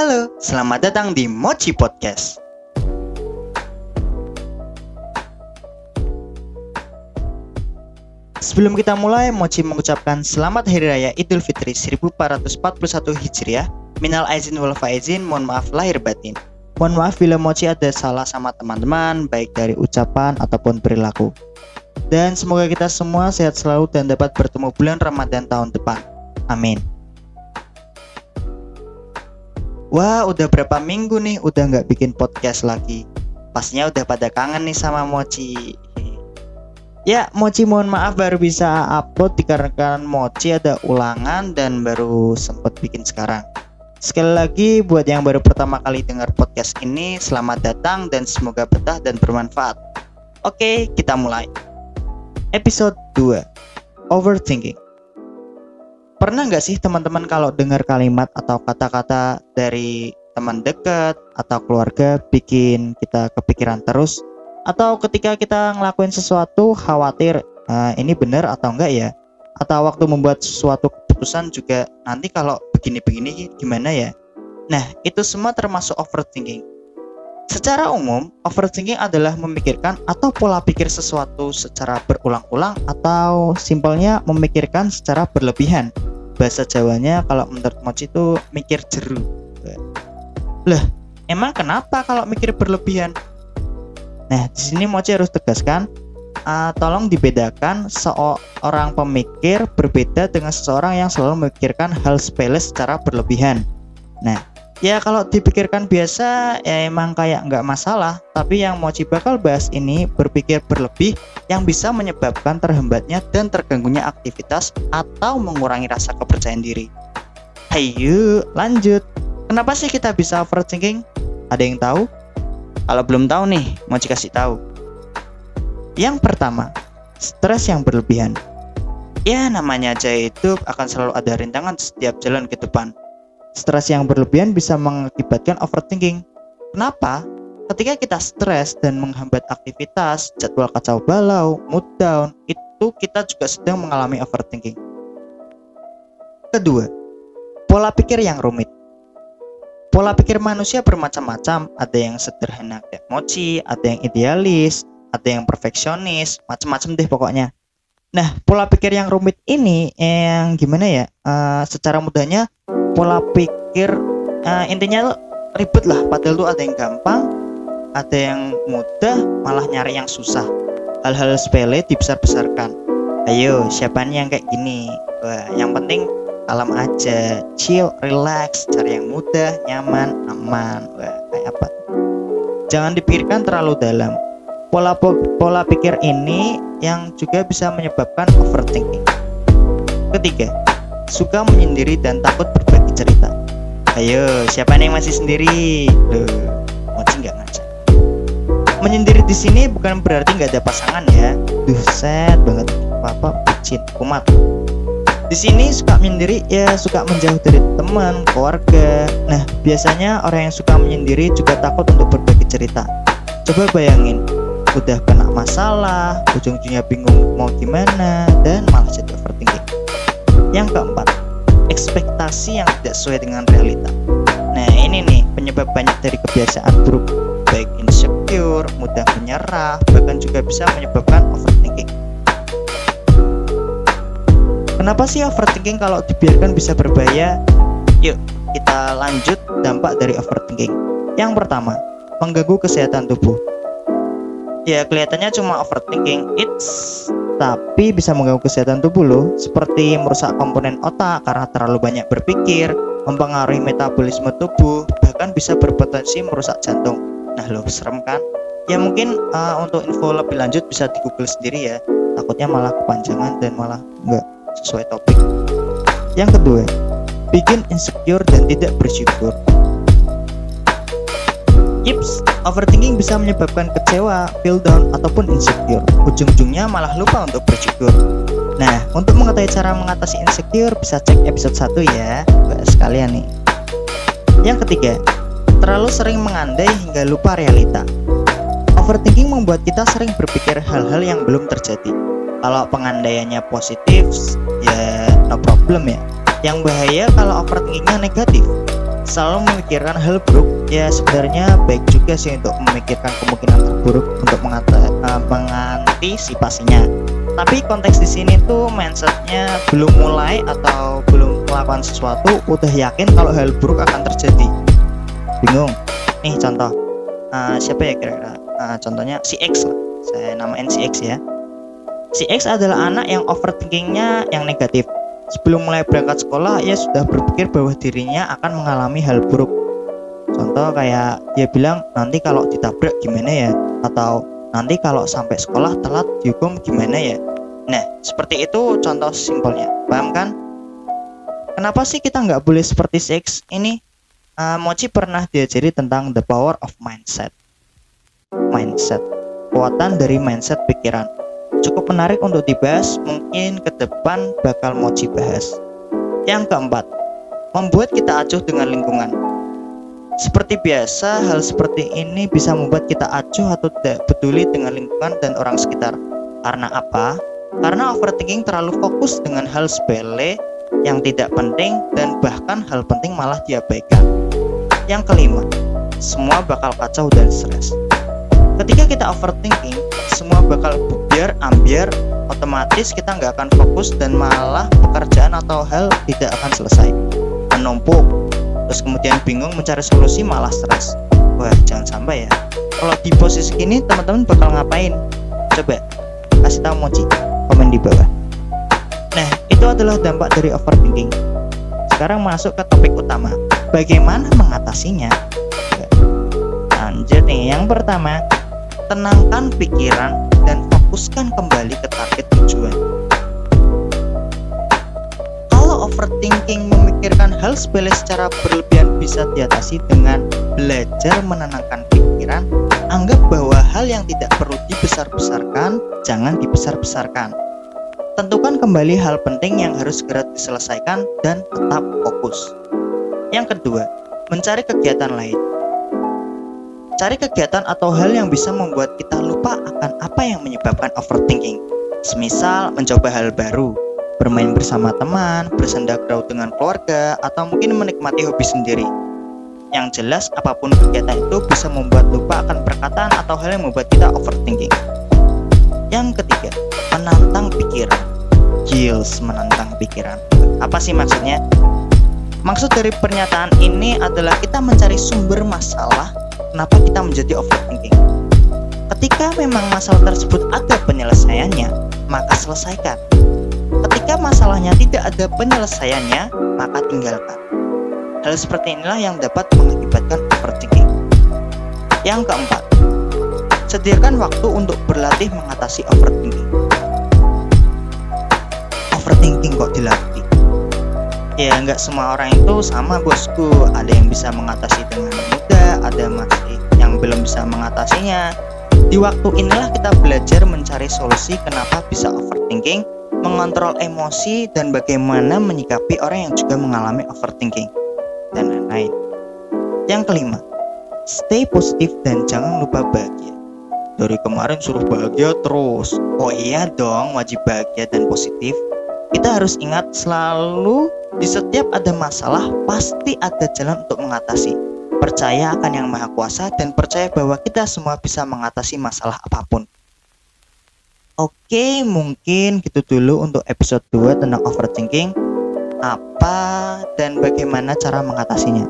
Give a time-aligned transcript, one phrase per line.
[0.00, 2.40] Halo, selamat datang di Mochi Podcast.
[8.40, 13.68] Sebelum kita mulai, Mochi mengucapkan selamat Hari Raya Idul Fitri 1441 Hijriah.
[14.00, 16.32] Minal aizin wal faizin, mohon maaf lahir batin.
[16.80, 21.28] Mohon maaf bila Mochi ada salah sama teman-teman, baik dari ucapan ataupun perilaku.
[22.08, 26.00] Dan semoga kita semua sehat selalu dan dapat bertemu bulan Ramadan tahun depan.
[26.48, 26.89] Amin.
[29.90, 33.02] Wah, udah berapa minggu nih udah nggak bikin podcast lagi.
[33.50, 35.74] Pastinya udah pada kangen nih sama Mochi.
[37.02, 43.02] Ya, Mochi mohon maaf baru bisa upload dikarenakan Mochi ada ulangan dan baru sempet bikin
[43.02, 43.42] sekarang.
[43.98, 49.02] Sekali lagi buat yang baru pertama kali dengar podcast ini, selamat datang dan semoga betah
[49.02, 49.74] dan bermanfaat.
[50.46, 51.50] Oke, kita mulai.
[52.54, 53.42] Episode 2.
[54.14, 54.89] Overthinking.
[56.20, 62.92] Pernah nggak sih teman-teman kalau dengar kalimat atau kata-kata dari teman dekat atau keluarga bikin
[63.00, 64.20] kita kepikiran terus?
[64.68, 67.40] Atau ketika kita ngelakuin sesuatu khawatir
[67.72, 69.08] uh, ini benar atau enggak ya?
[69.64, 74.12] Atau waktu membuat sesuatu keputusan juga nanti kalau begini-begini gimana ya?
[74.68, 76.60] Nah, itu semua termasuk overthinking.
[77.48, 85.24] Secara umum, overthinking adalah memikirkan atau pola pikir sesuatu secara berulang-ulang atau simpelnya memikirkan secara
[85.24, 85.88] berlebihan
[86.40, 89.20] bahasa Jawanya kalau menurut Mochi itu mikir jeru.
[90.64, 90.80] Lah,
[91.28, 93.12] emang kenapa kalau mikir berlebihan?
[94.32, 95.84] Nah, di sini Mochi harus tegaskan,
[96.48, 103.60] uh, tolong dibedakan seorang pemikir berbeda dengan seseorang yang selalu memikirkan hal sepele secara berlebihan.
[104.24, 104.40] Nah,
[104.80, 108.18] ya kalau dipikirkan biasa ya emang kayak nggak masalah.
[108.32, 111.14] Tapi yang Mochi bakal bahas ini berpikir berlebih
[111.52, 116.88] yang bisa menyebabkan terhambatnya dan terganggunya aktivitas atau mengurangi rasa kepercayaan diri.
[117.70, 119.04] Hayu lanjut.
[119.46, 121.04] Kenapa sih kita bisa overthinking?
[121.52, 122.08] Ada yang tahu?
[122.88, 124.58] Kalau belum tahu nih Mochi kasih tahu.
[125.94, 126.72] Yang pertama
[127.20, 128.34] stres yang berlebihan.
[129.28, 132.96] Ya namanya aja hidup akan selalu ada rintangan setiap jalan ke depan
[133.50, 136.22] Stres yang berlebihan bisa mengakibatkan overthinking.
[136.70, 137.26] Kenapa?
[137.70, 143.82] Ketika kita stres dan menghambat aktivitas, jadwal kacau balau, mood down, itu kita juga sedang
[143.82, 144.74] mengalami overthinking.
[146.50, 146.90] Kedua,
[147.70, 148.66] pola pikir yang rumit.
[149.90, 156.38] Pola pikir manusia bermacam-macam, ada yang sederhana kayak mochi, ada yang idealis, ada yang perfeksionis,
[156.46, 157.46] macam-macam deh pokoknya.
[158.10, 161.04] Nah, pola pikir yang rumit ini yang gimana ya?
[161.22, 162.50] Uh, secara mudahnya
[162.94, 163.90] pola pikir
[164.46, 165.14] uh, intinya
[165.58, 166.00] ribet lah.
[166.08, 167.20] Padahal tuh ada yang gampang
[167.94, 170.46] ada yang mudah malah nyari yang susah.
[171.02, 172.76] Hal-hal sepele dibesar-besarkan.
[173.26, 174.86] Ayo siapa nih yang kayak gini?
[175.24, 176.06] Wah, yang penting
[176.46, 177.42] alam aja.
[177.58, 180.86] Chill relax cari yang mudah nyaman aman.
[180.94, 181.66] Wah, kayak apa?
[182.70, 184.14] Jangan dipikirkan terlalu dalam.
[184.70, 184.94] Pola
[185.42, 189.02] pola pikir ini yang juga bisa menyebabkan overthinking.
[190.14, 190.54] Ketiga
[191.10, 192.69] suka menyendiri dan takut berbagi
[193.00, 193.32] cerita.
[193.96, 195.88] Ayo, siapa nih yang masih sendiri?
[196.12, 196.28] Loh,
[196.92, 197.62] Mochi nggak ngaca.
[198.84, 201.32] Menyendiri di sini bukan berarti nggak ada pasangan ya.
[201.64, 202.68] Duh, set banget.
[203.00, 204.20] Apa bucin, kumat.
[205.32, 209.08] Di sini suka menyendiri ya suka menjauh dari teman, keluarga.
[209.30, 212.84] Nah, biasanya orang yang suka menyendiri juga takut untuk berbagi cerita.
[213.48, 214.26] Coba bayangin,
[214.76, 219.66] udah kena masalah, ujung-ujungnya bingung mau gimana, dan malah jadi overthinking.
[220.50, 221.06] Yang keempat,
[221.70, 223.88] ekspektasi yang tidak sesuai dengan realita.
[224.52, 227.06] Nah, ini nih penyebab banyak dari kebiasaan buruk,
[227.48, 231.88] baik insecure, mudah menyerah, bahkan juga bisa menyebabkan overthinking.
[234.76, 237.38] Kenapa sih overthinking kalau dibiarkan bisa berbahaya?
[238.02, 238.18] Yuk,
[238.52, 240.72] kita lanjut dampak dari overthinking.
[241.14, 241.78] Yang pertama,
[242.18, 243.38] mengganggu kesehatan tubuh.
[244.68, 246.36] Ya, kelihatannya cuma overthinking.
[246.36, 247.08] It's
[247.40, 252.68] tapi bisa mengganggu kesehatan tubuh loh, seperti merusak komponen otak karena terlalu banyak berpikir,
[253.08, 257.00] mempengaruhi metabolisme tubuh, bahkan bisa berpotensi merusak jantung.
[257.40, 258.20] Nah loh, serem kan?
[258.68, 261.76] Ya mungkin uh, untuk info lebih lanjut bisa di Google sendiri ya.
[262.20, 264.24] Takutnya malah kepanjangan dan malah nggak
[264.60, 265.16] sesuai topik.
[266.20, 266.62] Yang kedua,
[267.32, 269.32] bikin insecure dan tidak bersyukur.
[271.80, 275.80] Yips, overthinking bisa menyebabkan kecewa, feel down, ataupun insecure.
[276.04, 277.88] Ujung-ujungnya malah lupa untuk bersyukur.
[278.60, 282.28] Nah, untuk mengetahui cara mengatasi insecure, bisa cek episode 1 ya.
[282.28, 283.26] Buat sekalian nih.
[284.44, 285.00] Yang ketiga,
[285.64, 287.88] terlalu sering mengandai hingga lupa realita.
[288.76, 291.96] Overthinking membuat kita sering berpikir hal-hal yang belum terjadi.
[292.44, 294.04] Kalau pengandaiannya positif,
[294.64, 296.00] ya no problem ya.
[296.44, 298.44] Yang bahaya kalau overthinkingnya negatif
[299.08, 304.80] selalu memikirkan hal buruk ya sebenarnya baik juga sih untuk memikirkan kemungkinan terburuk untuk mengata,
[305.02, 306.86] uh, mengantisipasinya.
[307.34, 313.34] Tapi konteks di sini tuh mindsetnya belum mulai atau belum melakukan sesuatu udah yakin kalau
[313.34, 314.46] hal buruk akan terjadi.
[315.42, 315.74] Bingung.
[316.22, 316.70] Nih contoh.
[317.30, 318.34] Uh, siapa ya kira-kira?
[318.62, 319.76] Uh, contohnya si X lah.
[320.10, 321.18] Saya namain si X ya.
[322.14, 324.86] Si X adalah anak yang overthinkingnya yang negatif.
[325.30, 329.46] Sebelum mulai berangkat sekolah ia sudah berpikir bahwa dirinya akan mengalami hal buruk
[330.40, 333.50] contoh kayak dia bilang nanti kalau ditabrak gimana ya?
[333.84, 334.24] Atau
[334.56, 337.20] nanti kalau sampai sekolah telat dihukum gimana ya?
[337.68, 339.68] Nah seperti itu contoh simpelnya.
[339.92, 340.32] Paham kan?
[341.60, 343.84] Kenapa sih kita nggak boleh seperti seks ini
[344.40, 347.28] uh, Mochi pernah diajari tentang the power of mindset.
[348.32, 349.04] Mindset.
[349.52, 351.04] Kekuatan dari mindset pikiran.
[351.60, 355.58] Cukup menarik untuk dibahas mungkin ke depan bakal mochi bahas.
[356.24, 356.86] Yang keempat
[357.52, 359.29] membuat kita acuh dengan lingkungan
[360.20, 365.32] seperti biasa hal seperti ini bisa membuat kita acuh atau tidak peduli dengan lingkungan dan
[365.40, 365.96] orang sekitar.
[366.44, 367.16] Karena apa?
[367.58, 370.38] karena overthinking terlalu fokus dengan hal sepele
[370.86, 374.00] yang tidak penting dan bahkan hal penting malah diabaikan
[374.86, 375.42] yang kelima
[375.98, 377.74] semua bakal kacau dan stres.
[378.56, 379.76] Ketika kita overthinking
[380.14, 381.90] semua bakal bubiar ambiar
[382.30, 386.88] otomatis kita nggak akan fokus dan malah pekerjaan atau hal tidak akan selesai.
[387.52, 388.29] Menumpuk
[388.70, 390.94] terus kemudian bingung mencari solusi malah stres.
[391.42, 392.30] Wah jangan sampai ya.
[392.78, 394.94] Kalau di posisi ini teman-teman bakal ngapain?
[395.58, 395.82] Coba
[396.46, 397.02] kasih tahu mochi
[397.50, 398.06] komen di bawah.
[399.18, 401.10] Nah itu adalah dampak dari overthinking.
[401.90, 403.34] Sekarang masuk ke topik utama
[403.74, 405.10] bagaimana mengatasinya?
[406.78, 408.22] Lanjut nih yang pertama
[408.86, 412.89] tenangkan pikiran dan fokuskan kembali ke target tujuan.
[416.00, 420.24] Overthinking memikirkan hal sepele secara berlebihan bisa diatasi dengan
[420.56, 422.48] belajar menenangkan pikiran,
[422.88, 425.76] anggap bahwa hal yang tidak perlu dibesar-besarkan,
[426.08, 427.36] jangan dibesar-besarkan.
[428.16, 432.56] Tentukan kembali hal penting yang harus segera diselesaikan dan tetap fokus.
[433.36, 433.84] Yang kedua,
[434.32, 435.36] mencari kegiatan lain
[436.96, 441.56] Cari kegiatan atau hal yang bisa membuat kita lupa akan apa yang menyebabkan overthinking.
[442.04, 443.72] Semisal mencoba hal baru,
[444.20, 448.84] bermain bersama teman, bersenda gurau dengan keluarga, atau mungkin menikmati hobi sendiri.
[449.72, 453.88] Yang jelas, apa pun kegiatan itu bisa membuat lupa akan perkataan atau hal yang membuat
[453.88, 454.68] kita overthinking.
[455.88, 456.52] Yang ketiga,
[456.92, 458.02] menantang pikiran.
[458.68, 460.20] Gills menantang pikiran.
[460.60, 461.40] Apa sih maksudnya?
[462.44, 466.12] Maksud dari pernyataan ini adalah kita mencari sumber masalah
[466.52, 467.96] kenapa kita menjadi overthinking.
[468.92, 471.72] Ketika memang masalah tersebut ada penyelesaiannya,
[472.12, 473.00] maka selesaikan.
[473.88, 476.22] Ketika masalahnya tidak ada penyelesaiannya,
[476.58, 477.38] maka tinggalkan.
[478.20, 480.88] Hal seperti inilah yang dapat mengakibatkan overthinking.
[482.04, 482.62] Yang keempat,
[483.64, 486.48] sediakan waktu untuk berlatih mengatasi overthinking.
[489.00, 490.24] Overthinking kok dilatih?
[491.40, 493.48] Ya, nggak semua orang itu sama bosku.
[493.72, 498.36] Ada yang bisa mengatasi dengan mudah, ada masih yang belum bisa mengatasinya.
[498.92, 502.84] Di waktu inilah kita belajar mencari solusi kenapa bisa overthinking,
[503.20, 507.68] mengontrol emosi, dan bagaimana menyikapi orang yang juga mengalami overthinking,
[508.32, 508.92] dan lain-lain.
[509.88, 510.38] Yang kelima,
[511.04, 513.34] stay positif dan jangan lupa bahagia.
[514.00, 515.92] Dari kemarin suruh bahagia terus.
[516.16, 518.56] Oh iya dong, wajib bahagia dan positif.
[519.12, 520.88] Kita harus ingat selalu
[521.20, 524.54] di setiap ada masalah pasti ada jalan untuk mengatasi
[525.00, 529.64] percaya akan Yang Maha Kuasa, dan percaya bahwa kita semua bisa mengatasi masalah apa pun.
[531.20, 535.12] Oke, mungkin gitu dulu untuk episode 2 tentang overthinking.
[535.84, 538.64] Apa dan bagaimana cara mengatasinya.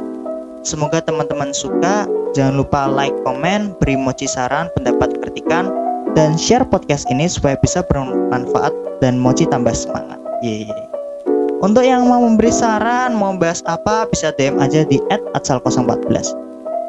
[0.66, 2.10] Semoga teman-teman suka.
[2.34, 5.70] Jangan lupa like, komen, beri mochi saran, pendapat, kritikan,
[6.18, 10.18] dan share podcast ini supaya bisa bermanfaat dan mochi tambah semangat.
[10.42, 10.66] Yeay.
[11.62, 14.98] Untuk yang mau memberi saran, mau bahas apa, bisa DM aja di
[15.38, 16.34] @atsal014.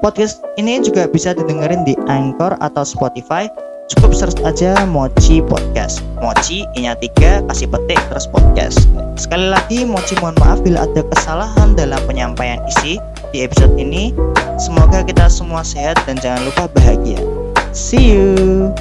[0.01, 3.45] Podcast ini juga bisa didengerin di Anchor atau Spotify.
[3.91, 6.00] Cukup search aja Mochi Podcast.
[6.24, 8.88] Mochi, inya tiga, kasih petik, terus podcast.
[9.19, 12.95] Sekali lagi, Mochi mohon maaf bila ada kesalahan dalam penyampaian isi
[13.36, 14.15] di episode ini.
[14.55, 17.19] Semoga kita semua sehat dan jangan lupa bahagia.
[17.75, 18.71] See you.